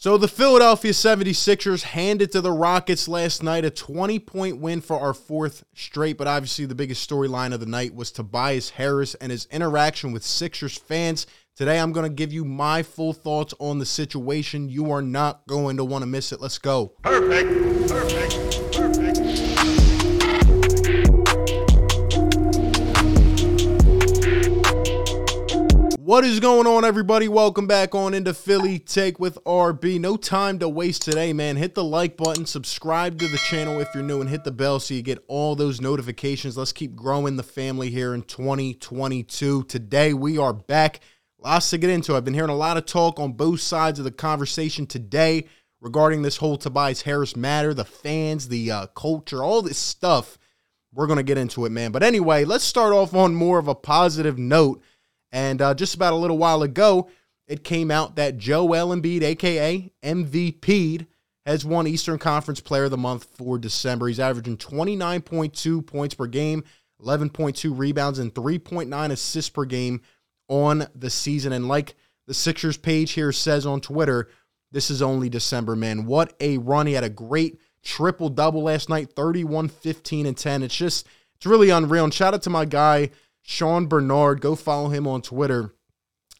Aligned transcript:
So 0.00 0.16
the 0.16 0.28
Philadelphia 0.28 0.92
76ers 0.92 1.82
handed 1.82 2.30
to 2.30 2.40
the 2.40 2.52
Rockets 2.52 3.08
last 3.08 3.42
night 3.42 3.64
a 3.64 3.70
20 3.70 4.20
point 4.20 4.60
win 4.60 4.80
for 4.80 4.96
our 4.96 5.12
fourth 5.12 5.64
straight. 5.74 6.16
But 6.16 6.28
obviously, 6.28 6.66
the 6.66 6.76
biggest 6.76 7.10
storyline 7.10 7.52
of 7.52 7.58
the 7.58 7.66
night 7.66 7.96
was 7.96 8.12
Tobias 8.12 8.70
Harris 8.70 9.16
and 9.16 9.32
his 9.32 9.48
interaction 9.50 10.12
with 10.12 10.22
Sixers 10.22 10.78
fans. 10.78 11.26
Today, 11.56 11.80
I'm 11.80 11.90
going 11.90 12.08
to 12.08 12.14
give 12.14 12.32
you 12.32 12.44
my 12.44 12.84
full 12.84 13.12
thoughts 13.12 13.54
on 13.58 13.80
the 13.80 13.86
situation. 13.86 14.68
You 14.68 14.92
are 14.92 15.02
not 15.02 15.44
going 15.48 15.78
to 15.78 15.84
want 15.84 16.02
to 16.02 16.06
miss 16.06 16.30
it. 16.30 16.40
Let's 16.40 16.58
go. 16.58 16.92
Perfect. 17.02 17.88
Perfect. 17.88 18.72
Perfect. 18.72 19.07
What 26.08 26.24
is 26.24 26.40
going 26.40 26.66
on, 26.66 26.86
everybody? 26.86 27.28
Welcome 27.28 27.66
back 27.66 27.94
on 27.94 28.14
into 28.14 28.32
Philly 28.32 28.78
Take 28.78 29.20
with 29.20 29.36
RB. 29.44 30.00
No 30.00 30.16
time 30.16 30.58
to 30.60 30.66
waste 30.66 31.02
today, 31.02 31.34
man. 31.34 31.56
Hit 31.56 31.74
the 31.74 31.84
like 31.84 32.16
button, 32.16 32.46
subscribe 32.46 33.18
to 33.18 33.28
the 33.28 33.36
channel 33.36 33.78
if 33.78 33.88
you're 33.92 34.02
new, 34.02 34.22
and 34.22 34.30
hit 34.30 34.42
the 34.42 34.50
bell 34.50 34.80
so 34.80 34.94
you 34.94 35.02
get 35.02 35.22
all 35.28 35.54
those 35.54 35.82
notifications. 35.82 36.56
Let's 36.56 36.72
keep 36.72 36.96
growing 36.96 37.36
the 37.36 37.42
family 37.42 37.90
here 37.90 38.14
in 38.14 38.22
2022. 38.22 39.64
Today, 39.64 40.14
we 40.14 40.38
are 40.38 40.54
back. 40.54 41.00
Lots 41.40 41.68
to 41.68 41.76
get 41.76 41.90
into. 41.90 42.16
I've 42.16 42.24
been 42.24 42.32
hearing 42.32 42.48
a 42.48 42.56
lot 42.56 42.78
of 42.78 42.86
talk 42.86 43.20
on 43.20 43.32
both 43.34 43.60
sides 43.60 43.98
of 43.98 44.06
the 44.06 44.10
conversation 44.10 44.86
today 44.86 45.44
regarding 45.82 46.22
this 46.22 46.38
whole 46.38 46.56
Tobias 46.56 47.02
Harris 47.02 47.36
matter, 47.36 47.74
the 47.74 47.84
fans, 47.84 48.48
the 48.48 48.70
uh, 48.70 48.86
culture, 48.86 49.44
all 49.44 49.60
this 49.60 49.76
stuff. 49.76 50.38
We're 50.90 51.06
going 51.06 51.18
to 51.18 51.22
get 51.22 51.36
into 51.36 51.66
it, 51.66 51.70
man. 51.70 51.92
But 51.92 52.02
anyway, 52.02 52.46
let's 52.46 52.64
start 52.64 52.94
off 52.94 53.12
on 53.12 53.34
more 53.34 53.58
of 53.58 53.68
a 53.68 53.74
positive 53.74 54.38
note. 54.38 54.82
And 55.32 55.60
uh, 55.60 55.74
just 55.74 55.94
about 55.94 56.12
a 56.12 56.16
little 56.16 56.38
while 56.38 56.62
ago, 56.62 57.10
it 57.46 57.64
came 57.64 57.90
out 57.90 58.16
that 58.16 58.38
Joel 58.38 58.94
Embiid, 58.94 59.22
aka 59.22 59.90
MVP'd, 60.02 61.06
has 61.46 61.64
won 61.64 61.86
Eastern 61.86 62.18
Conference 62.18 62.60
Player 62.60 62.84
of 62.84 62.90
the 62.90 62.98
Month 62.98 63.26
for 63.36 63.58
December. 63.58 64.08
He's 64.08 64.20
averaging 64.20 64.58
29.2 64.58 65.86
points 65.86 66.14
per 66.14 66.26
game, 66.26 66.62
11.2 67.02 67.78
rebounds, 67.78 68.18
and 68.18 68.34
3.9 68.34 69.10
assists 69.10 69.50
per 69.50 69.64
game 69.64 70.02
on 70.48 70.86
the 70.94 71.08
season. 71.08 71.52
And 71.52 71.66
like 71.66 71.94
the 72.26 72.34
Sixers 72.34 72.76
page 72.76 73.12
here 73.12 73.32
says 73.32 73.64
on 73.64 73.80
Twitter, 73.80 74.28
this 74.70 74.90
is 74.90 75.00
only 75.00 75.30
December, 75.30 75.74
man. 75.74 76.04
What 76.04 76.34
a 76.40 76.58
run. 76.58 76.86
He 76.86 76.92
had 76.92 77.04
a 77.04 77.08
great 77.08 77.58
triple 77.82 78.28
double 78.28 78.64
last 78.64 78.90
night 78.90 79.14
31, 79.14 79.68
15, 79.68 80.26
and 80.26 80.36
10. 80.36 80.62
It's 80.62 80.76
just, 80.76 81.06
it's 81.36 81.46
really 81.46 81.70
unreal. 81.70 82.04
And 82.04 82.12
shout 82.12 82.34
out 82.34 82.42
to 82.42 82.50
my 82.50 82.66
guy, 82.66 83.10
Sean 83.48 83.86
Bernard. 83.86 84.42
Go 84.42 84.54
follow 84.54 84.90
him 84.90 85.06
on 85.06 85.22
Twitter. 85.22 85.72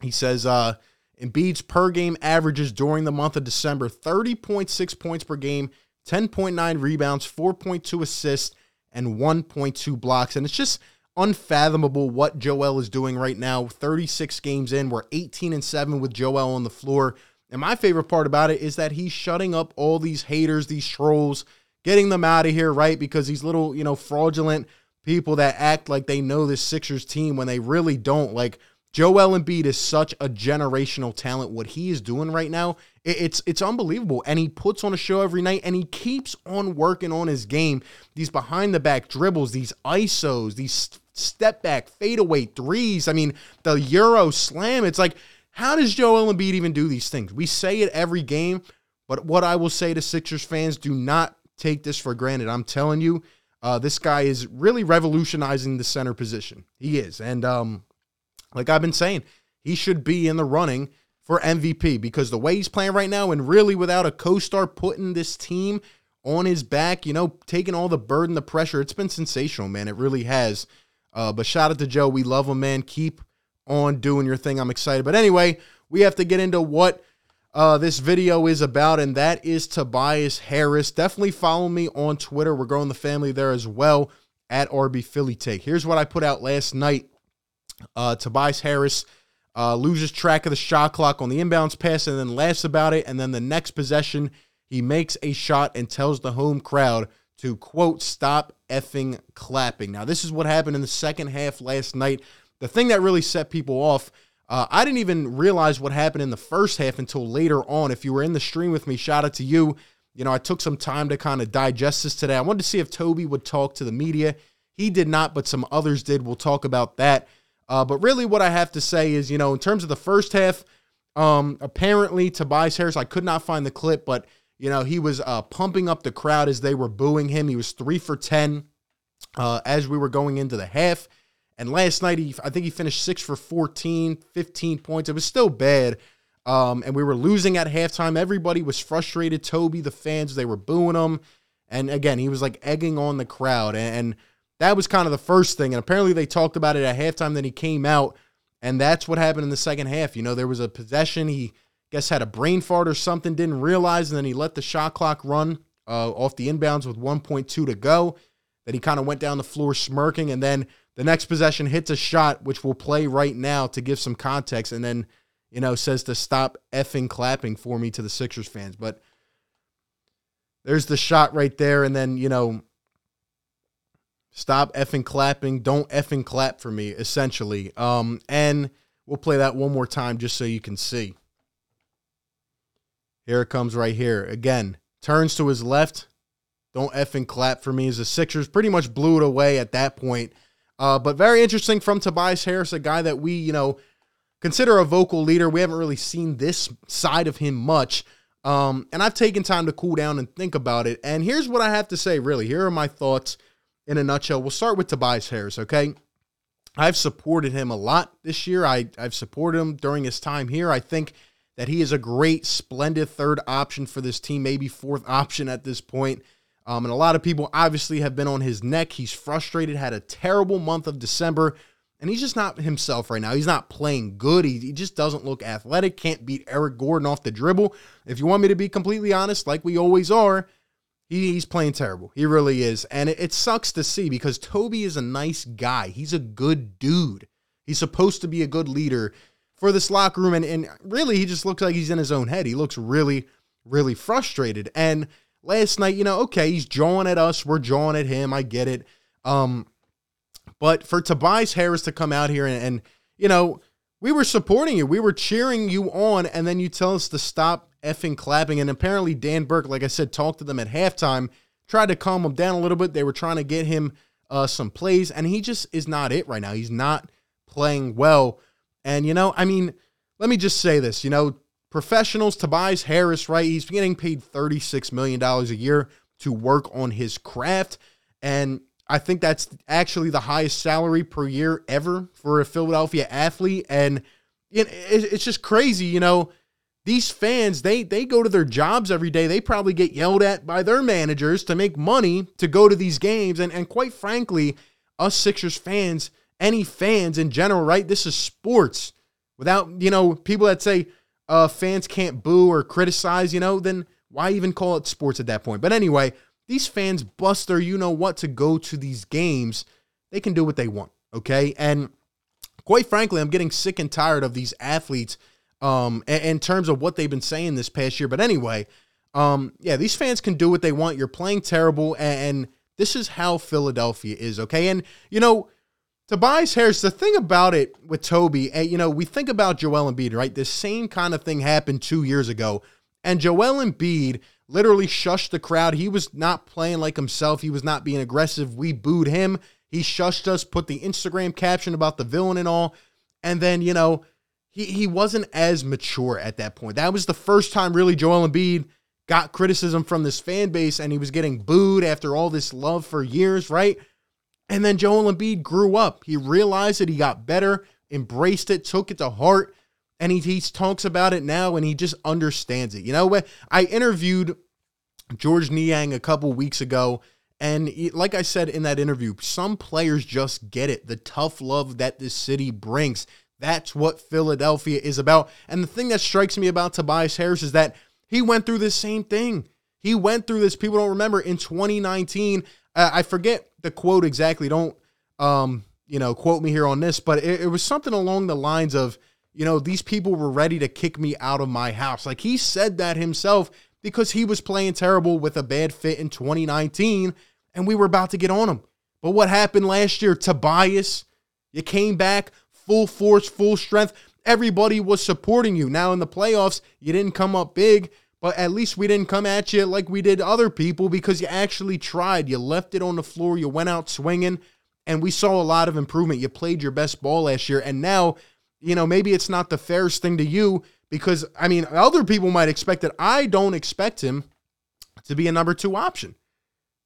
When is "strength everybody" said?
403.56-404.81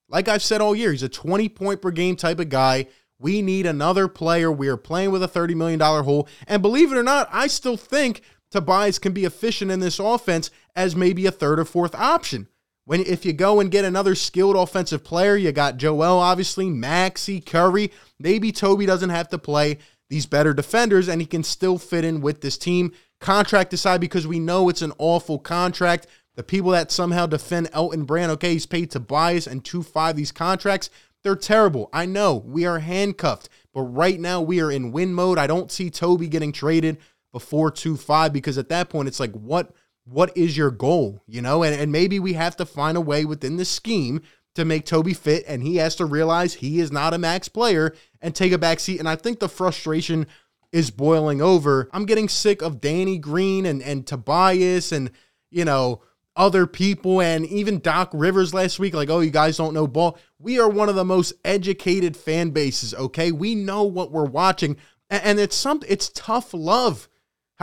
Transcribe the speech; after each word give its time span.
Like 0.09 0.29
I've 0.29 0.43
said 0.43 0.61
all 0.61 0.77
year, 0.77 0.93
he's 0.93 1.03
a 1.03 1.09
20 1.09 1.49
point 1.49 1.81
per 1.81 1.91
game 1.91 2.17
type 2.17 2.39
of 2.39 2.51
guy. 2.51 2.87
We 3.19 3.41
need 3.41 3.67
another 3.67 4.09
player. 4.09 4.51
We 4.51 4.69
are 4.69 4.77
playing 4.77 5.13
with 5.13 5.23
a 5.23 5.29
$30 5.29 5.55
million 5.55 5.81
hole. 5.81 6.29
And 6.47 6.61
believe 6.61 6.93
it 6.93 6.99
or 6.99 7.05
not, 7.05 7.29
I 7.33 7.47
still 7.47 7.77
think 7.77 8.21
Tobias 8.53 8.99
can 8.99 9.13
be 9.13 9.25
efficient 9.25 9.71
in 9.71 9.81
this 9.81 9.99
offense 9.99 10.51
as 10.77 10.95
maybe 10.95 11.27
a 11.27 11.31
third 11.31 11.59
or 11.59 11.65
fourth 11.65 11.95
option. 11.95 12.49
When 12.85 13.01
if 13.01 13.25
you 13.25 13.33
go 13.33 13.61
and 13.61 13.71
get 13.71 13.85
another 13.85 14.15
skilled 14.15 14.57
offensive 14.57 15.05
player, 15.05 15.37
you 15.37 15.53
got 15.53 15.77
Joel, 15.77 16.19
obviously, 16.19 16.69
Maxey, 16.69 17.41
Curry. 17.41 17.93
Maybe 18.19 18.53
Toby 18.53 18.87
doesn't 18.87 19.11
have 19.11 19.29
to 19.29 19.39
play 19.39 19.79
these 20.11 20.27
better 20.27 20.53
defenders 20.53 21.09
and 21.09 21.21
he 21.21 21.27
can 21.27 21.43
still 21.43 21.79
fit 21.79 22.05
in 22.05 22.21
with 22.21 22.41
this 22.41 22.59
team. 22.59 22.93
Contract 23.21 23.73
aside, 23.73 24.01
because 24.01 24.27
we 24.27 24.41
know 24.41 24.69
it's 24.69 24.83
an 24.83 24.93
awful 24.99 25.39
contract. 25.39 26.09
The 26.35 26.43
people 26.43 26.73
that 26.73 26.91
somehow 26.91 27.27
defend 27.27 27.71
Elton 27.73 28.05
Brand, 28.05 28.33
okay, 28.33 28.53
he's 28.53 28.67
paid 28.67 28.91
Tobias 28.91 29.47
and 29.47 29.65
2 29.65 29.83
5 29.83 30.17
these 30.17 30.33
contracts. 30.33 30.91
They're 31.23 31.37
terrible. 31.37 31.89
I 31.93 32.05
know 32.07 32.35
we 32.45 32.67
are 32.67 32.81
handcuffed, 32.81 33.49
but 33.73 33.83
right 33.83 34.19
now 34.19 34.41
we 34.41 34.61
are 34.61 34.73
in 34.73 34.91
win 34.91 35.15
mode. 35.15 35.39
I 35.39 35.47
don't 35.47 35.71
see 35.71 35.89
Toby 35.89 36.27
getting 36.27 36.51
traded 36.51 36.99
before 37.33 37.71
2-5 37.71 38.33
because 38.33 38.59
at 38.59 38.69
that 38.69 38.89
point 38.89 39.09
it's 39.09 39.21
like 39.21 39.33
what 39.33 39.75
what 40.05 40.37
is 40.37 40.57
your 40.57 40.73
goal, 40.73 41.23
you 41.27 41.41
know? 41.41 41.63
And 41.63 41.79
and 41.79 41.93
maybe 41.93 42.19
we 42.19 42.33
have 42.33 42.57
to 42.57 42.67
find 42.67 42.97
a 42.97 43.01
way 43.01 43.25
within 43.25 43.57
the 43.57 43.65
scheme 43.65 44.23
to 44.55 44.65
make 44.65 44.85
Toby 44.85 45.15
fit 45.15 45.45
and 45.47 45.63
he 45.63 45.77
has 45.77 45.97
to 45.97 46.05
realize 46.05 46.55
he 46.55 46.81
is 46.81 46.93
not 46.93 47.15
a 47.15 47.19
max 47.19 47.49
player 47.49 47.95
and 48.21 48.35
take 48.35 48.53
a 48.53 48.59
back 48.59 48.81
seat 48.81 48.99
and 48.99 49.09
I 49.09 49.17
think 49.17 49.39
the 49.39 49.49
frustration 49.49 50.27
is 50.73 50.91
boiling 50.91 51.41
over. 51.41 51.89
I'm 51.93 52.07
getting 52.07 52.29
sick 52.29 52.63
of 52.63 52.81
Danny 52.81 53.19
Green 53.19 53.67
and 53.67 53.83
and 53.83 54.07
Tobias 54.07 54.93
and 54.93 55.11
you 55.51 55.65
know 55.65 56.03
other 56.37 56.67
people 56.67 57.21
and 57.21 57.45
even 57.47 57.79
Doc 57.79 58.11
Rivers 58.13 58.55
last 58.55 58.79
week, 58.79 58.95
like, 58.95 59.11
oh, 59.11 59.21
you 59.21 59.31
guys 59.31 59.57
don't 59.57 59.75
know 59.75 59.87
ball. 59.87 60.19
We 60.39 60.59
are 60.59 60.69
one 60.69 60.89
of 60.89 60.95
the 60.95 61.05
most 61.05 61.35
educated 61.45 62.17
fan 62.17 62.51
bases, 62.51 62.95
okay? 62.95 63.33
We 63.33 63.55
know 63.55 63.83
what 63.83 64.11
we're 64.11 64.25
watching. 64.25 64.77
And 65.11 65.39
it's 65.39 65.57
some 65.57 65.83
it's 65.87 66.09
tough 66.15 66.55
love. 66.55 67.09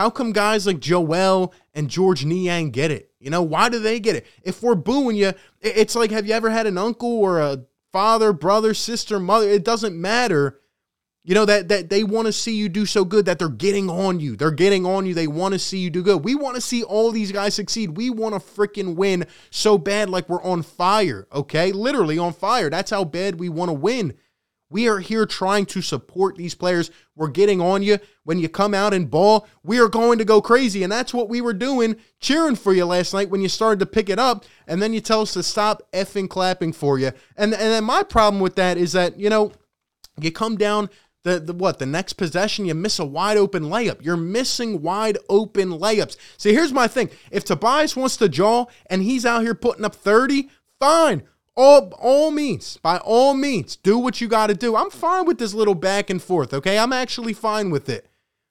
How 0.00 0.08
come 0.08 0.32
guys 0.32 0.66
like 0.66 0.80
Joel 0.80 1.52
and 1.74 1.90
George 1.90 2.24
Niang 2.24 2.70
get 2.70 2.90
it? 2.90 3.10
You 3.20 3.28
know, 3.28 3.42
why 3.42 3.68
do 3.68 3.78
they 3.78 4.00
get 4.00 4.16
it? 4.16 4.26
If 4.42 4.62
we're 4.62 4.74
booing 4.74 5.14
you, 5.14 5.34
it's 5.60 5.94
like, 5.94 6.10
have 6.10 6.26
you 6.26 6.32
ever 6.32 6.48
had 6.48 6.66
an 6.66 6.78
uncle 6.78 7.18
or 7.18 7.38
a 7.38 7.66
father, 7.92 8.32
brother, 8.32 8.72
sister, 8.72 9.20
mother? 9.20 9.46
It 9.46 9.62
doesn't 9.62 9.94
matter. 9.94 10.58
You 11.22 11.34
know 11.34 11.44
that 11.44 11.68
that 11.68 11.90
they 11.90 12.02
want 12.02 12.28
to 12.28 12.32
see 12.32 12.54
you 12.54 12.70
do 12.70 12.86
so 12.86 13.04
good 13.04 13.26
that 13.26 13.38
they're 13.38 13.50
getting 13.50 13.90
on 13.90 14.20
you. 14.20 14.36
They're 14.36 14.50
getting 14.50 14.86
on 14.86 15.04
you. 15.04 15.12
They 15.12 15.26
want 15.26 15.52
to 15.52 15.58
see 15.58 15.76
you 15.80 15.90
do 15.90 16.02
good. 16.02 16.24
We 16.24 16.34
want 16.34 16.54
to 16.54 16.62
see 16.62 16.82
all 16.82 17.12
these 17.12 17.30
guys 17.30 17.54
succeed. 17.54 17.98
We 17.98 18.08
want 18.08 18.34
to 18.34 18.40
freaking 18.40 18.94
win 18.94 19.26
so 19.50 19.76
bad 19.76 20.08
like 20.08 20.30
we're 20.30 20.42
on 20.42 20.62
fire, 20.62 21.28
okay? 21.30 21.72
Literally 21.72 22.16
on 22.16 22.32
fire. 22.32 22.70
That's 22.70 22.90
how 22.90 23.04
bad 23.04 23.38
we 23.38 23.50
want 23.50 23.68
to 23.68 23.74
win. 23.74 24.14
We 24.70 24.88
are 24.88 25.00
here 25.00 25.26
trying 25.26 25.66
to 25.66 25.82
support 25.82 26.36
these 26.36 26.54
players. 26.54 26.90
We're 27.16 27.28
getting 27.28 27.60
on 27.60 27.82
you. 27.82 27.98
When 28.24 28.38
you 28.38 28.48
come 28.48 28.72
out 28.72 28.94
and 28.94 29.10
ball, 29.10 29.46
we 29.64 29.80
are 29.80 29.88
going 29.88 30.18
to 30.18 30.24
go 30.24 30.40
crazy. 30.40 30.84
And 30.84 30.92
that's 30.92 31.12
what 31.12 31.28
we 31.28 31.40
were 31.40 31.52
doing, 31.52 31.96
cheering 32.20 32.54
for 32.54 32.72
you 32.72 32.86
last 32.86 33.12
night 33.12 33.30
when 33.30 33.40
you 33.40 33.48
started 33.48 33.80
to 33.80 33.86
pick 33.86 34.08
it 34.08 34.20
up. 34.20 34.44
And 34.68 34.80
then 34.80 34.92
you 34.92 35.00
tell 35.00 35.22
us 35.22 35.32
to 35.32 35.42
stop 35.42 35.82
effing 35.92 36.30
clapping 36.30 36.72
for 36.72 36.98
you. 36.98 37.08
And, 37.36 37.52
and 37.52 37.52
then 37.52 37.84
my 37.84 38.04
problem 38.04 38.40
with 38.40 38.54
that 38.54 38.78
is 38.78 38.92
that, 38.92 39.18
you 39.18 39.28
know, 39.28 39.52
you 40.20 40.30
come 40.30 40.56
down 40.56 40.88
the, 41.22 41.38
the 41.38 41.52
what 41.52 41.78
the 41.78 41.86
next 41.86 42.14
possession 42.14 42.64
you 42.64 42.74
miss 42.74 42.98
a 42.98 43.04
wide 43.04 43.36
open 43.36 43.64
layup 43.64 44.02
you're 44.02 44.16
missing 44.16 44.80
wide 44.80 45.18
open 45.28 45.68
layups 45.70 46.16
see 46.38 46.52
here's 46.54 46.72
my 46.72 46.88
thing 46.88 47.10
if 47.30 47.44
tobias 47.44 47.94
wants 47.94 48.16
to 48.16 48.28
jaw 48.28 48.64
and 48.86 49.02
he's 49.02 49.26
out 49.26 49.42
here 49.42 49.54
putting 49.54 49.84
up 49.84 49.94
30 49.94 50.48
fine 50.78 51.22
all 51.60 51.92
all 51.98 52.30
means. 52.30 52.78
By 52.78 52.98
all 52.98 53.34
means 53.34 53.76
do 53.76 53.98
what 53.98 54.20
you 54.20 54.28
got 54.28 54.48
to 54.48 54.54
do. 54.54 54.76
I'm 54.76 54.90
fine 54.90 55.26
with 55.26 55.38
this 55.38 55.54
little 55.54 55.74
back 55.74 56.10
and 56.10 56.22
forth 56.22 56.54
okay? 56.54 56.78
I'm 56.78 56.92
actually 56.92 57.32
fine 57.32 57.70
with 57.70 57.88
it. 57.88 58.06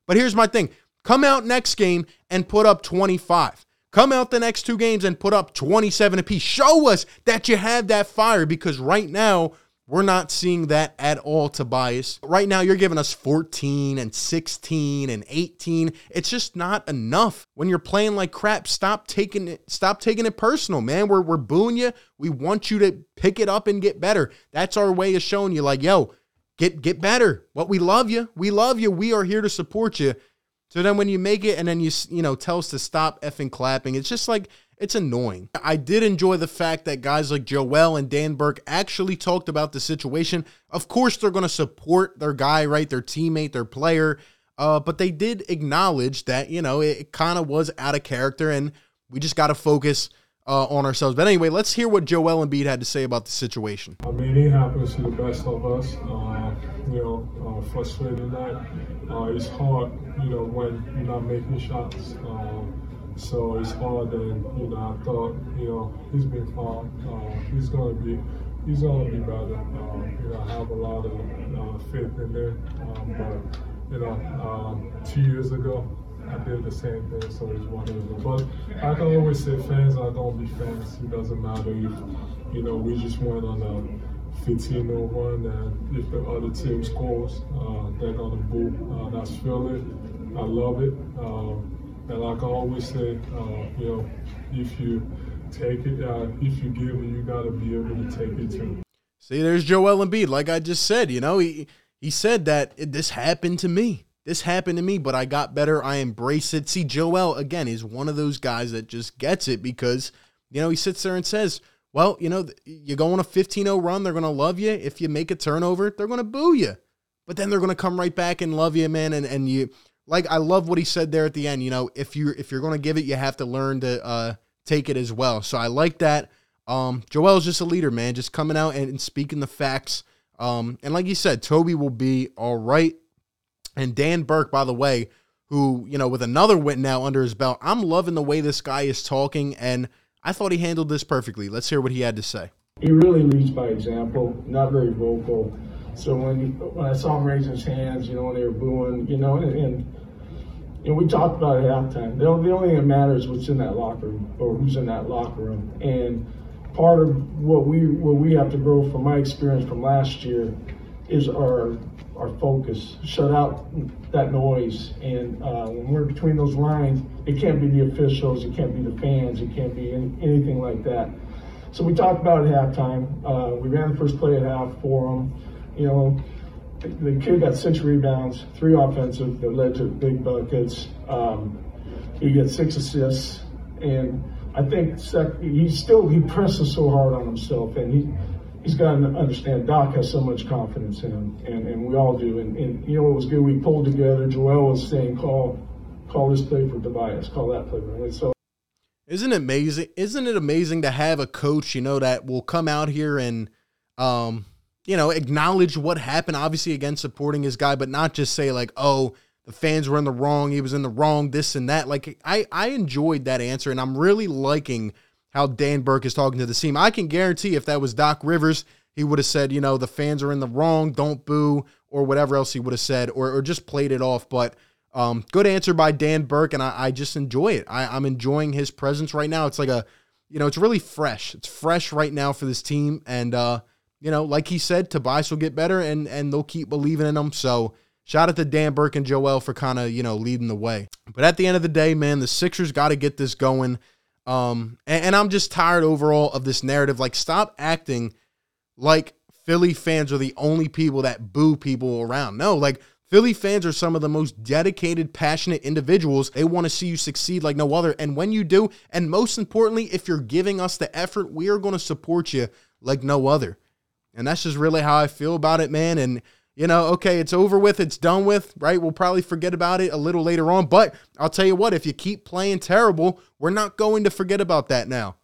But 0.07 0.17
here's 0.17 0.35
my 0.35 0.47
thing. 0.47 0.69
Come 1.03 1.23
out 1.23 1.45
next 1.45 1.75
game 1.75 2.05
and 2.29 2.47
put 2.47 2.65
up 2.65 2.81
25 2.81 3.65
come 3.91 4.11
out 4.11 4.31
the 4.31 4.39
next 4.39 4.63
two 4.63 4.77
games 4.77 5.03
and 5.03 5.19
put 5.19 5.33
up 5.33 5.53
27 5.53 6.19
apiece. 6.19 6.41
Show 6.41 6.89
us 6.89 7.05
that 7.25 7.49
you 7.49 7.57
have 7.57 7.87
that 7.87 8.07
fire 8.07 8.45
because 8.45 8.79
right 8.79 9.09
now 9.09 9.53
we're 9.89 10.03
not 10.03 10.29
seeing 10.29 10.67
that 10.67 10.93
at 10.99 11.17
all, 11.17 11.49
Tobias. 11.49 12.19
Right 12.21 12.47
now, 12.47 12.61
you're 12.61 12.75
giving 12.75 12.99
us 12.99 13.11
14 13.11 13.97
and 13.97 14.13
16 14.13 15.09
and 15.09 15.25
18. 15.27 15.93
It's 16.11 16.29
just 16.29 16.55
not 16.55 16.87
enough. 16.87 17.47
When 17.55 17.67
you're 17.67 17.79
playing 17.79 18.15
like 18.15 18.31
crap, 18.31 18.67
stop 18.67 19.07
taking 19.07 19.47
it, 19.47 19.63
stop 19.67 19.99
taking 19.99 20.27
it 20.27 20.37
personal, 20.37 20.81
man. 20.81 21.07
We're, 21.07 21.21
we're 21.21 21.37
booing 21.37 21.75
you. 21.75 21.91
We 22.19 22.29
want 22.29 22.69
you 22.69 22.77
to 22.79 23.03
pick 23.15 23.39
it 23.39 23.49
up 23.49 23.65
and 23.65 23.81
get 23.81 23.99
better. 23.99 24.31
That's 24.51 24.77
our 24.77 24.91
way 24.91 25.15
of 25.15 25.23
showing 25.23 25.53
you, 25.53 25.63
like, 25.63 25.81
yo, 25.81 26.13
get 26.59 26.83
get 26.83 27.01
better. 27.01 27.47
What 27.53 27.67
we 27.67 27.79
love 27.79 28.11
you. 28.11 28.29
We 28.35 28.51
love 28.51 28.79
you. 28.79 28.91
We 28.91 29.11
are 29.11 29.23
here 29.23 29.41
to 29.41 29.49
support 29.49 29.99
you. 29.99 30.13
So 30.69 30.83
then 30.83 30.97
when 30.97 31.09
you 31.09 31.17
make 31.17 31.43
it 31.43 31.57
and 31.57 31.67
then 31.67 31.79
you 31.79 31.89
you 32.09 32.21
know 32.21 32.35
tell 32.35 32.59
us 32.59 32.67
to 32.69 32.79
stop 32.79 33.21
effing 33.23 33.51
clapping, 33.51 33.95
it's 33.95 34.09
just 34.09 34.27
like 34.27 34.49
it's 34.79 34.95
annoying. 34.95 35.49
I 35.61 35.75
did 35.75 36.03
enjoy 36.03 36.37
the 36.37 36.47
fact 36.47 36.85
that 36.85 37.01
guys 37.01 37.31
like 37.31 37.43
Joel 37.43 37.97
and 37.97 38.09
Dan 38.09 38.35
Burke 38.35 38.61
actually 38.65 39.17
talked 39.17 39.49
about 39.49 39.73
the 39.73 39.79
situation. 39.79 40.45
Of 40.69 40.87
course, 40.87 41.17
they're 41.17 41.31
going 41.31 41.43
to 41.43 41.49
support 41.49 42.17
their 42.19 42.33
guy, 42.33 42.65
right? 42.65 42.89
Their 42.89 43.01
teammate, 43.01 43.51
their 43.51 43.65
player. 43.65 44.19
Uh, 44.57 44.79
but 44.79 44.97
they 44.97 45.11
did 45.11 45.43
acknowledge 45.49 46.25
that, 46.25 46.49
you 46.49 46.61
know, 46.61 46.81
it, 46.81 47.11
kind 47.11 47.37
of 47.37 47.47
was 47.47 47.71
out 47.77 47.95
of 47.95 48.03
character 48.03 48.51
and 48.51 48.71
we 49.09 49.19
just 49.19 49.35
got 49.35 49.47
to 49.47 49.55
focus 49.55 50.09
uh, 50.47 50.65
on 50.65 50.85
ourselves. 50.85 51.15
But 51.15 51.27
anyway, 51.27 51.49
let's 51.49 51.73
hear 51.73 51.87
what 51.87 52.05
Joel 52.05 52.45
Embiid 52.45 52.65
had 52.65 52.79
to 52.79 52.85
say 52.85 53.03
about 53.03 53.25
the 53.25 53.31
situation. 53.31 53.97
I 54.05 54.11
mean, 54.11 54.37
it 54.37 54.51
happens 54.51 54.95
to 54.95 55.01
the 55.03 55.09
best 55.09 55.45
of 55.45 55.65
us. 55.65 55.95
Uh, 55.95 56.55
you 56.91 57.03
know, 57.03 57.27
uh, 57.45 57.69
frustrating 57.71 58.31
night. 58.31 58.55
Uh, 59.09 59.25
it's 59.25 59.47
hard, 59.47 59.91
you 60.23 60.29
know, 60.29 60.43
when 60.43 60.83
you're 60.95 61.05
not 61.05 61.23
making 61.23 61.59
shots. 61.59 62.15
Um, 62.25 62.88
so 63.19 63.59
it's 63.59 63.71
hard 63.73 64.13
and 64.13 64.43
you 64.59 64.67
know 64.69 64.97
I 64.97 65.03
thought 65.03 65.35
you 65.57 65.67
know 65.67 65.93
he's 66.11 66.25
been 66.25 66.47
fine. 66.53 66.89
Uh, 67.05 67.51
he's 67.51 67.69
gonna 67.69 67.93
be 67.93 68.19
he's 68.65 68.81
gonna 68.81 69.09
be 69.09 69.17
better. 69.17 69.57
Uh, 69.57 70.05
you 70.21 70.29
know 70.29 70.45
I 70.47 70.51
have 70.53 70.69
a 70.69 70.73
lot 70.73 71.05
of 71.05 71.11
uh, 71.13 71.77
faith 71.91 72.17
in 72.19 72.31
there. 72.31 72.51
Um, 72.81 73.15
but 73.17 73.93
you 73.93 73.99
know 73.99 74.11
um, 74.41 74.91
two 75.05 75.21
years 75.21 75.51
ago 75.51 75.87
I 76.29 76.37
did 76.37 76.63
the 76.63 76.71
same 76.71 77.09
thing, 77.09 77.29
so 77.31 77.49
it's 77.51 77.65
one 77.65 77.89
of 77.89 77.95
them. 77.95 78.23
But 78.23 78.83
I 78.83 78.93
can 78.95 79.15
always 79.15 79.43
say 79.43 79.57
fans 79.63 79.97
are 79.97 80.11
gonna 80.11 80.37
be 80.37 80.47
fans. 80.47 80.95
It 80.95 81.11
doesn't 81.11 81.41
matter 81.41 81.71
if 81.71 82.55
you 82.55 82.63
know 82.63 82.77
we 82.77 82.97
just 83.01 83.19
went 83.19 83.43
on 83.43 83.61
a 83.61 84.45
15 84.45 84.87
run 84.87 85.45
and 85.45 85.97
if 85.97 86.09
the 86.11 86.21
other 86.21 86.49
team 86.49 86.83
scores, 86.83 87.41
uh, 87.59 87.89
they're 87.99 88.13
gonna 88.13 88.37
boo. 88.37 88.71
Uh, 88.93 89.09
that's 89.09 89.35
Philly. 89.37 89.83
I 90.37 90.41
love 90.41 90.81
it. 90.81 90.93
Um, 91.19 91.78
and 92.09 92.19
like 92.19 92.41
I 92.41 92.47
always 92.47 92.87
say, 92.87 93.19
uh, 93.35 93.65
you 93.77 93.85
know, 93.85 94.09
if 94.51 94.79
you 94.79 95.09
take 95.51 95.85
it, 95.85 96.03
uh, 96.03 96.27
if 96.41 96.63
you 96.63 96.69
give 96.71 96.95
it, 96.95 97.07
you 97.07 97.23
got 97.23 97.43
to 97.43 97.51
be 97.51 97.75
able 97.75 97.95
to 97.95 98.09
take 98.09 98.37
it 98.39 98.51
too. 98.51 98.81
See, 99.19 99.41
there's 99.41 99.63
Joel 99.63 100.05
Embiid. 100.05 100.27
Like 100.27 100.49
I 100.49 100.59
just 100.59 100.83
said, 100.83 101.11
you 101.11 101.21
know, 101.21 101.37
he 101.37 101.67
he 102.01 102.09
said 102.09 102.45
that 102.45 102.73
it, 102.77 102.91
this 102.91 103.11
happened 103.11 103.59
to 103.59 103.67
me. 103.69 104.05
This 104.25 104.41
happened 104.41 104.77
to 104.77 104.83
me, 104.83 104.97
but 104.97 105.15
I 105.15 105.25
got 105.25 105.55
better. 105.55 105.83
I 105.83 105.97
embrace 105.97 106.53
it. 106.53 106.67
See, 106.69 106.83
Joel 106.83 107.35
again 107.35 107.67
is 107.67 107.83
one 107.83 108.09
of 108.09 108.15
those 108.15 108.37
guys 108.37 108.71
that 108.71 108.87
just 108.87 109.17
gets 109.17 109.47
it 109.47 109.61
because 109.61 110.11
you 110.49 110.61
know 110.61 110.69
he 110.69 110.75
sits 110.75 111.03
there 111.03 111.15
and 111.15 111.25
says, 111.25 111.61
"Well, 111.93 112.17
you 112.19 112.29
know, 112.29 112.47
you 112.65 112.95
go 112.95 113.13
on 113.13 113.19
a 113.19 113.23
15-0 113.23 113.83
run, 113.83 114.03
they're 114.03 114.13
gonna 114.13 114.31
love 114.31 114.59
you. 114.59 114.71
If 114.71 114.99
you 114.99 115.09
make 115.09 115.31
a 115.31 115.35
turnover, 115.35 115.93
they're 115.95 116.07
gonna 116.07 116.23
boo 116.23 116.53
you, 116.53 116.77
but 117.27 117.37
then 117.37 117.49
they're 117.49 117.59
gonna 117.59 117.75
come 117.75 117.99
right 117.99 118.15
back 118.15 118.41
and 118.41 118.55
love 118.55 118.75
you, 118.75 118.89
man. 118.89 119.13
And 119.13 119.25
and 119.25 119.47
you 119.47 119.69
like 120.09 120.27
I 120.29 120.37
love 120.37 120.67
what 120.67 120.77
he 120.77 120.83
said 120.83 121.11
there 121.11 121.25
at 121.25 121.33
the 121.33 121.47
end. 121.47 121.63
You 121.63 121.69
know, 121.69 121.89
if 121.95 122.15
you 122.15 122.33
if 122.37 122.51
you're 122.51 122.61
going 122.61 122.73
to 122.73 122.79
give 122.79 122.97
it, 122.97 123.05
you 123.05 123.15
have 123.15 123.37
to 123.37 123.45
learn 123.45 123.79
to 123.81 124.03
uh, 124.03 124.35
take 124.65 124.89
it 124.89 124.97
as 124.97 125.13
well. 125.13 125.41
So 125.41 125.57
I 125.57 125.67
like 125.67 125.99
that. 125.99 126.31
Um, 126.67 127.03
Joel's 127.09 127.45
just 127.45 127.61
a 127.61 127.65
leader, 127.65 127.89
man, 127.89 128.13
just 128.13 128.31
coming 128.31 128.57
out 128.57 128.75
and, 128.75 128.89
and 128.89 129.01
speaking 129.01 129.39
the 129.39 129.47
facts. 129.47 130.03
Um, 130.37 130.77
and 130.83 130.93
like 130.93 131.05
you 131.05 131.15
said, 131.15 131.41
Toby 131.41 131.75
will 131.75 131.89
be 131.89 132.29
all 132.37 132.57
right. 132.57 132.95
And 133.75 133.95
Dan 133.95 134.23
Burke, 134.23 134.51
by 134.51 134.63
the 134.63 134.73
way, 134.73 135.09
who 135.47 135.85
you 135.87 135.97
know 135.97 136.07
with 136.07 136.21
another 136.21 136.57
win 136.57 136.81
now 136.81 137.03
under 137.03 137.21
his 137.21 137.35
belt, 137.35 137.59
I'm 137.61 137.81
loving 137.81 138.15
the 138.15 138.23
way 138.23 138.41
this 138.41 138.61
guy 138.61 138.81
is 138.81 139.03
talking, 139.03 139.55
and 139.55 139.89
I 140.23 140.33
thought 140.33 140.51
he 140.51 140.57
handled 140.57 140.89
this 140.89 141.03
perfectly. 141.03 141.49
Let's 141.49 141.69
hear 141.69 141.81
what 141.81 141.91
he 141.91 142.01
had 142.01 142.15
to 142.15 142.23
say. 142.23 142.51
He 142.81 142.91
really 142.91 143.23
leads 143.23 143.51
by 143.51 143.67
example, 143.67 144.41
not 144.47 144.71
very 144.71 144.91
vocal. 144.91 145.57
So 145.95 146.15
when 146.15 146.57
when 146.59 146.85
I 146.85 146.93
saw 146.93 147.17
him 147.17 147.25
raise 147.25 147.45
his 147.45 147.63
hands, 147.63 148.07
you 148.07 148.15
know, 148.15 148.23
when 148.23 148.35
they 148.35 148.43
were 148.43 148.51
booing, 148.51 149.07
you 149.07 149.17
know, 149.17 149.37
and, 149.37 149.51
and 149.53 149.98
and 150.85 150.95
we 150.95 151.07
talked 151.07 151.35
about 151.35 151.57
it 151.57 151.65
at 151.65 151.71
halftime. 151.71 152.17
The, 152.17 152.25
only 152.27 152.69
thing 152.69 152.77
that 152.77 152.83
matters 152.83 153.23
is 153.23 153.29
what's 153.29 153.49
in 153.49 153.57
that 153.57 153.75
locker 153.75 154.07
room 154.07 154.33
or 154.39 154.55
who's 154.55 154.77
in 154.77 154.85
that 154.85 155.09
locker 155.09 155.41
room. 155.41 155.71
And 155.81 156.25
part 156.73 157.01
of 157.01 157.39
what 157.39 157.67
we 157.67 157.87
what 157.87 158.15
we 158.15 158.33
have 158.33 158.51
to 158.51 158.57
grow 158.57 158.89
from 158.89 159.03
my 159.03 159.17
experience 159.17 159.67
from 159.67 159.81
last 159.81 160.23
year 160.23 160.53
is 161.09 161.27
our 161.27 161.77
our 162.15 162.29
focus. 162.39 162.97
Shut 163.03 163.31
out 163.31 163.67
that 164.11 164.31
noise. 164.31 164.93
And 165.01 165.41
uh, 165.41 165.67
when 165.67 165.89
we're 165.89 166.03
between 166.03 166.35
those 166.35 166.55
lines, 166.55 167.01
it 167.25 167.39
can't 167.39 167.61
be 167.61 167.67
the 167.67 167.91
officials, 167.91 168.43
it 168.43 168.55
can't 168.55 168.75
be 168.75 168.81
the 168.81 168.97
fans, 168.99 169.41
it 169.41 169.53
can't 169.55 169.75
be 169.75 169.93
any, 169.93 170.11
anything 170.21 170.61
like 170.61 170.83
that. 170.83 171.09
So 171.71 171.83
we 171.83 171.93
talked 171.93 172.19
about 172.21 172.45
it 172.45 172.51
at 172.51 172.73
halftime. 172.73 173.07
Uh, 173.23 173.55
we 173.55 173.69
ran 173.69 173.91
the 173.91 173.97
first 173.97 174.17
play 174.17 174.35
at 174.35 174.43
half 174.43 174.73
for 174.81 175.15
them. 175.15 175.33
You 175.77 175.87
know, 175.87 176.23
the 176.81 177.19
kid 177.21 177.41
got 177.41 177.55
six 177.55 177.79
rebounds, 177.79 178.45
three 178.55 178.73
offensive 178.73 179.41
that 179.41 179.53
led 179.53 179.75
to 179.75 179.85
big 179.85 180.23
buckets. 180.23 180.87
Um, 181.07 181.63
he 182.19 182.33
got 182.33 182.49
six 182.49 182.75
assists, 182.77 183.41
and 183.81 184.23
I 184.55 184.63
think 184.63 184.99
he 185.41 185.69
still 185.69 186.07
he 186.07 186.19
presses 186.21 186.73
so 186.73 186.89
hard 186.89 187.13
on 187.13 187.25
himself, 187.25 187.75
and 187.75 187.93
he 187.93 188.13
he's 188.63 188.75
got 188.75 188.95
to 188.95 189.05
understand 189.07 189.67
Doc 189.67 189.95
has 189.95 190.11
so 190.11 190.21
much 190.21 190.47
confidence 190.47 191.03
in 191.03 191.11
him, 191.11 191.37
and, 191.45 191.67
and 191.67 191.85
we 191.85 191.95
all 191.95 192.17
do. 192.17 192.39
And, 192.39 192.55
and 192.57 192.87
you 192.87 193.01
know 193.01 193.09
it 193.09 193.13
was 193.13 193.25
good. 193.25 193.41
We 193.41 193.59
pulled 193.59 193.85
together. 193.85 194.27
Joel 194.27 194.71
was 194.71 194.89
saying, 194.89 195.17
"Call, 195.17 195.59
call 196.09 196.29
this 196.29 196.41
play 196.41 196.67
for 196.67 196.79
Tobias. 196.79 197.29
Call 197.29 197.47
that 197.49 197.69
play 197.69 197.81
for." 197.81 198.11
so. 198.11 198.33
Isn't 199.07 199.33
it 199.33 199.37
amazing? 199.37 199.87
Isn't 199.97 200.27
it 200.27 200.37
amazing 200.37 200.83
to 200.83 200.91
have 200.91 201.19
a 201.19 201.25
coach, 201.25 201.73
you 201.73 201.81
know, 201.81 201.97
that 201.97 202.25
will 202.25 202.43
come 202.43 202.67
out 202.67 202.89
here 202.89 203.17
and 203.17 203.49
um, 203.97 204.45
you 204.89 204.97
know, 204.97 205.11
acknowledge 205.11 205.77
what 205.77 205.99
happened, 205.99 206.35
obviously, 206.35 206.73
again, 206.73 206.97
supporting 206.97 207.43
his 207.43 207.55
guy, 207.55 207.75
but 207.75 207.89
not 207.89 208.11
just 208.11 208.33
say, 208.33 208.51
like, 208.51 208.71
oh, 208.75 209.13
the 209.45 209.51
fans 209.51 209.87
were 209.87 209.99
in 209.99 210.03
the 210.03 210.11
wrong, 210.11 210.51
he 210.51 210.61
was 210.61 210.73
in 210.73 210.81
the 210.81 210.89
wrong, 210.89 211.29
this 211.29 211.55
and 211.55 211.69
that. 211.69 211.87
Like, 211.87 212.19
I, 212.25 212.47
I 212.51 212.69
enjoyed 212.69 213.25
that 213.25 213.39
answer, 213.39 213.69
and 213.69 213.79
I'm 213.79 213.95
really 213.95 214.25
liking 214.25 214.93
how 215.29 215.45
Dan 215.45 215.81
Burke 215.81 216.07
is 216.07 216.15
talking 216.15 216.39
to 216.39 216.47
the 216.47 216.55
team. 216.55 216.75
I 216.75 216.89
can 216.89 217.05
guarantee 217.05 217.53
if 217.53 217.65
that 217.65 217.79
was 217.79 217.93
Doc 217.93 218.21
Rivers, 218.23 218.65
he 218.95 219.03
would 219.03 219.19
have 219.19 219.27
said, 219.27 219.51
you 219.51 219.61
know, 219.61 219.77
the 219.77 219.85
fans 219.85 220.23
are 220.23 220.31
in 220.31 220.39
the 220.39 220.47
wrong, 220.47 220.91
don't 220.91 221.23
boo, 221.23 221.67
or 221.87 222.03
whatever 222.03 222.35
else 222.35 222.53
he 222.53 222.59
would 222.59 222.73
have 222.73 222.79
said, 222.79 223.11
or, 223.11 223.31
or 223.31 223.43
just 223.43 223.67
played 223.67 223.91
it 223.91 224.01
off. 224.01 224.27
But 224.27 224.55
um, 224.95 225.23
good 225.31 225.45
answer 225.45 225.75
by 225.75 225.91
Dan 225.91 226.23
Burke, 226.23 226.55
and 226.55 226.63
I, 226.63 226.73
I 226.75 226.89
just 226.89 227.15
enjoy 227.15 227.49
it. 227.49 227.65
I, 227.67 227.95
I'm 227.95 228.07
enjoying 228.07 228.53
his 228.53 228.71
presence 228.71 229.13
right 229.13 229.29
now. 229.29 229.45
It's 229.45 229.59
like 229.59 229.69
a, 229.69 229.85
you 230.29 230.39
know, 230.39 230.47
it's 230.47 230.57
really 230.57 230.79
fresh. 230.79 231.35
It's 231.35 231.47
fresh 231.47 231.93
right 231.93 232.11
now 232.11 232.33
for 232.33 232.45
this 232.45 232.63
team, 232.63 233.03
and 233.05 233.35
uh, 233.35 233.61
you 234.01 234.11
know, 234.11 234.23
like 234.23 234.47
he 234.47 234.57
said, 234.57 234.89
Tobias 234.89 235.29
will 235.29 235.37
get 235.37 235.55
better 235.55 235.79
and 235.79 236.07
and 236.07 236.31
they'll 236.31 236.43
keep 236.43 236.69
believing 236.69 237.07
in 237.07 237.17
him. 237.17 237.31
So 237.31 237.73
shout 238.03 238.29
out 238.29 238.35
to 238.37 238.45
Dan 238.45 238.73
Burke 238.73 238.95
and 238.95 239.05
Joel 239.05 239.39
for 239.39 239.53
kind 239.53 239.79
of, 239.79 239.91
you 239.91 240.03
know, 240.03 240.15
leading 240.15 240.47
the 240.47 240.55
way. 240.55 240.87
But 241.13 241.23
at 241.23 241.37
the 241.37 241.47
end 241.47 241.55
of 241.55 241.61
the 241.61 241.69
day, 241.69 241.93
man, 241.93 242.19
the 242.19 242.27
Sixers 242.27 242.71
got 242.71 242.89
to 242.89 242.95
get 242.95 243.17
this 243.17 243.35
going. 243.35 243.79
Um, 244.25 244.77
and, 244.85 245.05
and 245.05 245.15
I'm 245.15 245.29
just 245.29 245.51
tired 245.51 245.83
overall 245.83 246.31
of 246.31 246.45
this 246.45 246.63
narrative. 246.63 246.99
Like, 246.99 247.15
stop 247.15 247.55
acting 247.57 248.13
like 248.77 249.13
Philly 249.45 249.73
fans 249.73 250.13
are 250.13 250.17
the 250.17 250.33
only 250.37 250.67
people 250.67 251.01
that 251.01 251.33
boo 251.33 251.55
people 251.55 252.01
around. 252.01 252.37
No, 252.37 252.55
like 252.55 252.81
Philly 253.09 253.33
fans 253.33 253.65
are 253.65 253.71
some 253.71 253.95
of 253.95 254.01
the 254.01 254.09
most 254.09 254.43
dedicated, 254.43 255.13
passionate 255.13 255.63
individuals. 255.63 256.29
They 256.29 256.43
want 256.43 256.65
to 256.65 256.69
see 256.69 256.87
you 256.87 256.97
succeed 256.97 257.43
like 257.43 257.57
no 257.57 257.73
other. 257.73 257.95
And 257.97 258.15
when 258.15 258.31
you 258.31 258.43
do, 258.43 258.69
and 258.91 259.09
most 259.09 259.39
importantly, 259.39 259.85
if 259.85 260.07
you're 260.07 260.21
giving 260.21 260.61
us 260.61 260.77
the 260.77 260.95
effort, 260.95 261.33
we 261.33 261.49
are 261.49 261.57
going 261.57 261.73
to 261.73 261.79
support 261.79 262.33
you 262.33 262.49
like 262.81 263.01
no 263.01 263.27
other. 263.27 263.57
And 264.19 264.27
that's 264.27 264.43
just 264.43 264.57
really 264.57 264.81
how 264.81 264.97
I 264.97 265.07
feel 265.07 265.33
about 265.33 265.61
it, 265.61 265.71
man. 265.71 265.97
And, 265.97 266.21
you 266.53 266.67
know, 266.67 266.87
okay, 266.87 267.19
it's 267.19 267.31
over 267.31 267.57
with, 267.57 267.79
it's 267.79 267.97
done 267.97 268.25
with, 268.25 268.53
right? 268.57 268.81
We'll 268.81 268.91
probably 268.91 269.21
forget 269.21 269.53
about 269.53 269.79
it 269.79 269.93
a 269.93 269.97
little 269.97 270.23
later 270.23 270.51
on. 270.51 270.65
But 270.65 270.93
I'll 271.17 271.29
tell 271.29 271.45
you 271.45 271.55
what, 271.55 271.73
if 271.73 271.85
you 271.85 271.93
keep 271.93 272.25
playing 272.25 272.59
terrible, 272.59 273.21
we're 273.39 273.49
not 273.49 273.77
going 273.77 274.03
to 274.03 274.09
forget 274.09 274.41
about 274.41 274.67
that 274.67 274.89
now. 274.89 275.15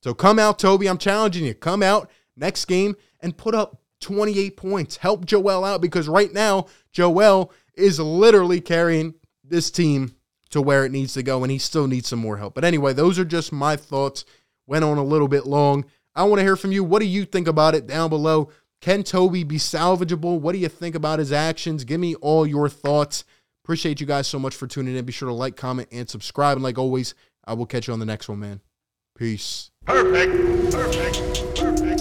So 0.00 0.14
come 0.14 0.38
out, 0.38 0.60
Toby. 0.60 0.86
I'm 0.86 0.96
challenging 0.96 1.44
you. 1.44 1.54
Come 1.54 1.82
out 1.82 2.08
next 2.36 2.66
game 2.66 2.94
and 3.18 3.36
put 3.36 3.52
up 3.52 3.82
28 3.98 4.56
points. 4.56 4.98
Help 4.98 5.24
Joel 5.24 5.64
out 5.64 5.80
because 5.80 6.06
right 6.06 6.32
now, 6.32 6.66
Joel 6.92 7.52
is 7.74 7.98
literally 7.98 8.60
carrying 8.60 9.14
this 9.42 9.72
team 9.72 10.14
to 10.50 10.62
where 10.62 10.84
it 10.84 10.92
needs 10.92 11.14
to 11.14 11.24
go, 11.24 11.42
and 11.42 11.50
he 11.50 11.58
still 11.58 11.88
needs 11.88 12.06
some 12.10 12.20
more 12.20 12.36
help. 12.36 12.54
But 12.54 12.64
anyway, 12.64 12.92
those 12.92 13.18
are 13.18 13.24
just 13.24 13.50
my 13.50 13.74
thoughts. 13.74 14.24
Went 14.68 14.84
on 14.84 14.98
a 14.98 15.04
little 15.04 15.26
bit 15.26 15.46
long. 15.46 15.84
I 16.16 16.24
want 16.24 16.38
to 16.38 16.44
hear 16.44 16.56
from 16.56 16.72
you. 16.72 16.84
What 16.84 17.00
do 17.00 17.06
you 17.06 17.24
think 17.24 17.48
about 17.48 17.74
it 17.74 17.86
down 17.86 18.10
below? 18.10 18.50
Can 18.80 19.02
Toby 19.02 19.44
be 19.44 19.56
salvageable? 19.56 20.38
What 20.40 20.52
do 20.52 20.58
you 20.58 20.68
think 20.68 20.94
about 20.94 21.18
his 21.18 21.32
actions? 21.32 21.84
Give 21.84 21.98
me 21.98 22.14
all 22.16 22.46
your 22.46 22.68
thoughts. 22.68 23.24
Appreciate 23.64 24.00
you 24.00 24.06
guys 24.06 24.26
so 24.26 24.38
much 24.38 24.54
for 24.54 24.66
tuning 24.66 24.94
in. 24.94 25.04
Be 25.04 25.12
sure 25.12 25.28
to 25.28 25.34
like, 25.34 25.56
comment, 25.56 25.88
and 25.90 26.08
subscribe. 26.08 26.56
And 26.56 26.62
like 26.62 26.78
always, 26.78 27.14
I 27.46 27.54
will 27.54 27.66
catch 27.66 27.86
you 27.86 27.94
on 27.94 27.98
the 27.98 28.06
next 28.06 28.28
one, 28.28 28.40
man. 28.40 28.60
Peace. 29.16 29.70
Perfect. 29.86 30.70
Perfect. 30.70 31.56
Perfect. 31.56 31.93